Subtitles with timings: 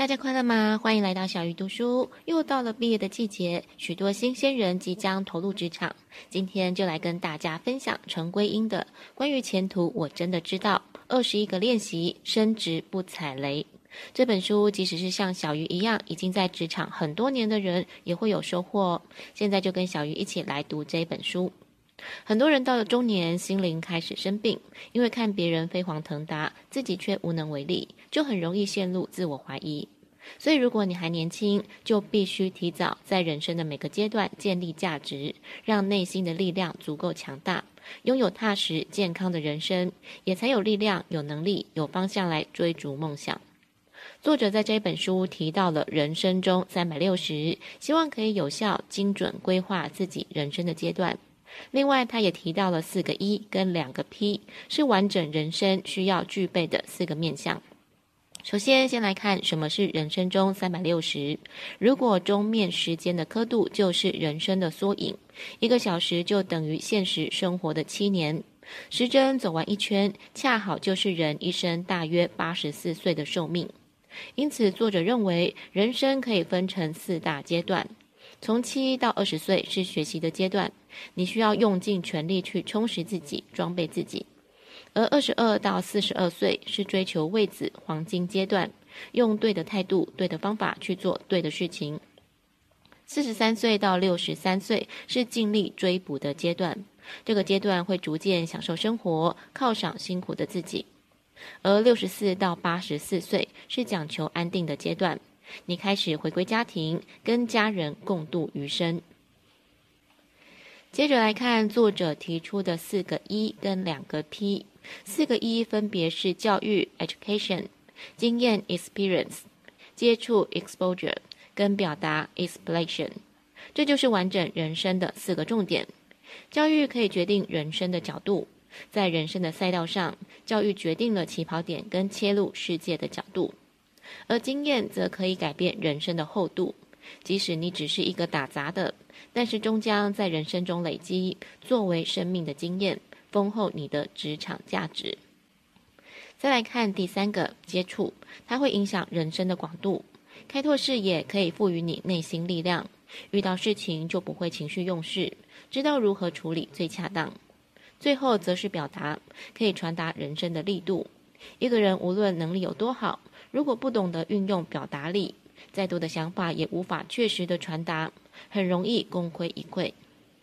[0.00, 0.80] 大家快乐吗？
[0.82, 2.10] 欢迎来到小鱼读书。
[2.24, 5.94] 又到了毕业的季节，许多新鲜人即将投入职场。
[6.30, 13.66] 今天就来跟大家分享陈归英的关于前途，我真的知道二十一个练习，升职不踩雷。
[14.14, 19.02] 这本书即使是像小鱼一样已经在职场很多年的人，也会有收获。
[19.34, 21.52] 现在就跟小鱼一起来读这本书。
[22.24, 24.58] 很多人到了中年，心灵开始生病，
[24.92, 29.88] 因为看别人飞黄腾达，自己却无能为力，就很容易陷入自我怀疑。
[30.38, 37.64] 所以，如果你还年轻，就必须提早在人生的每个阶段建立价值，让内心的力量足够强大，
[38.02, 39.90] 拥有踏实健康的人生，
[40.24, 43.40] 也才有力量、有能力、有方向来追逐梦想。
[44.22, 51.18] 作者在这本书提到了人生中三百六十，希望可以有效、精准规划自己人生的阶段。
[51.70, 57.62] 另外，他也提到了四个一跟两个 P，是完整人生需要具备的四个面向。
[58.42, 61.38] 首先，先来看什么是人生中三百六十。
[61.78, 65.14] 如果钟面时间的刻度就是人生的缩影，
[65.58, 68.42] 一个小时就等于现实生活的七年。
[68.88, 73.68] 时针走完一圈，恰好就是人一生大约八十四岁的寿命。
[74.36, 77.86] 因此，作者认为人生可以分成四大阶段。
[78.40, 80.72] 从七到二十岁是学习的阶段，
[81.14, 84.24] 你需要用尽全力去充实自己、装备自己；
[84.94, 88.70] 而二十二到四十二岁是追求位子黄金阶段，
[89.12, 92.00] 用对的态度、对的方法去做对的事情。
[93.06, 96.84] 四十三岁到六十三岁是尽力追捕的阶段，
[97.24, 100.86] 这个阶段会逐渐享受生活，犒赏辛苦的自己；
[101.60, 105.20] 而六十四到八十四岁是讲求安定的阶段。
[105.66, 109.00] 你开始回归家庭，跟家人共度余生。
[110.92, 114.66] 接着来看作者提出的四个 E 跟两个 P。
[115.04, 117.66] 四个 E 分别是教育 （education）、
[118.16, 119.40] 经验 （experience）、
[119.94, 121.16] 接触 （exposure）
[121.54, 123.10] 跟表达 （expression）。
[123.74, 125.86] 这就是完整人生的四个重点。
[126.50, 128.48] 教育可以决定人生的角度，
[128.90, 130.16] 在人生的赛道上，
[130.46, 133.52] 教育决定了起跑点跟切入世界的角度。
[134.26, 136.74] 而经验则可以改变人生的厚度，
[137.22, 138.94] 即使你只是一个打杂的，
[139.32, 143.00] 但是终将在人生中累积，作为生命的经验，
[143.30, 145.18] 丰厚你的职场价值。
[146.38, 148.12] 再来看第三个接触，
[148.46, 150.04] 它会影响人生的广度，
[150.48, 152.88] 开拓视野可以赋予你内心力量，
[153.30, 155.36] 遇到事情就不会情绪用事，
[155.70, 157.32] 知道如何处理最恰当。
[157.98, 159.18] 最后则是表达，
[159.52, 161.06] 可以传达人生的力度。
[161.58, 163.20] 一个人无论能力有多好，
[163.50, 165.34] 如果不懂得运用表达力，
[165.72, 168.12] 再多的想法也无法确实的传达，
[168.48, 169.92] 很容易功亏一篑。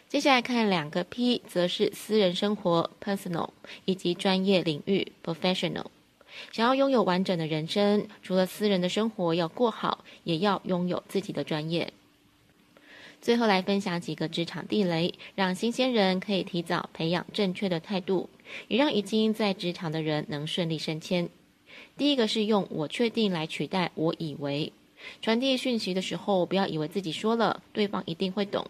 [0.09, 3.49] 接下来看两个 P，则是私人生活 （personal）
[3.85, 5.87] 以及专业领域 （professional）。
[6.51, 11.91] 想要拥有完整的人生，除了私人的生活要过好，也要拥有自己的专业。
[13.21, 18.29] 最后来分享几个职场地雷，让新鲜人可以提早培养正确的态度，
[18.67, 21.29] 也让已经在职场的人能顺利升迁。
[21.97, 24.71] 第一个是用“我确定”来取代“我以为”。
[25.21, 28.65] 传递讯息的时候，不要以为自己说了，对方一定会懂。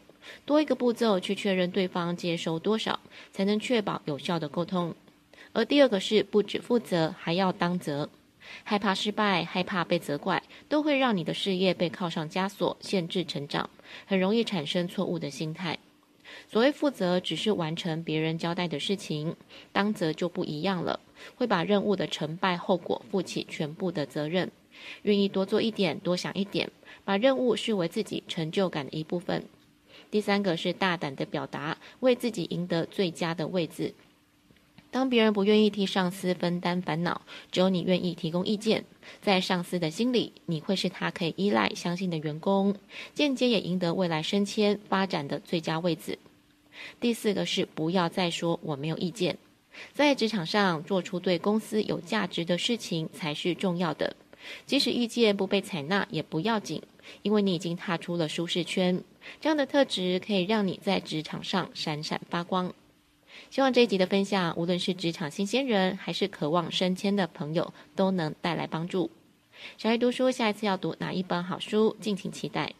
[0.46, 3.00] 多一个步骤去确认对方接收多少，
[3.32, 4.96] 才能确保有效的沟通。
[5.54, 8.10] 而第二个是不只负责，还要当责。
[8.64, 13.70] 害怕失败，害怕被责怪，都会让你的事业被铐上枷锁，限制成长，
[14.06, 15.80] 很容易产生错误的心态。
[16.50, 19.34] 所谓负责，只是完成别人交代的事情；
[19.72, 21.00] 当责就不一样了，
[21.36, 24.52] 会把任务的成败后果负起全部的责任，
[25.04, 26.70] 愿意多做一点，多想一点，
[27.06, 29.46] 把任务视为自己成就感的一部分。
[30.12, 33.94] 第三个是大胆的表达，为自己赢得最佳的位置。
[34.90, 37.22] 当别人不愿意替上司分担烦恼，
[37.52, 38.86] 只有你愿意提供意见，
[39.22, 42.76] 在上司的心里，你会是他可以依赖、相信的员工，
[43.14, 46.18] 间接也赢得未来升迁发展的最佳位置。
[47.00, 49.38] 第四个是不要再说我没有意见，
[49.94, 54.16] 在职场上做出对公司有价值的事情才是重要的，
[54.66, 56.82] 即使意见不被采纳也不要紧，
[57.24, 59.04] 因为你已经踏出了舒适圈，
[59.42, 62.74] 这样的特质可以让你在职场上闪闪发光。
[63.50, 69.10] 希望这一集的分享，无论是职场新鲜人，还是渴望升迁的朋友，都能带来帮助。
[69.78, 72.74] 小爱读书，下一次要读哪一本好书，敬请期待。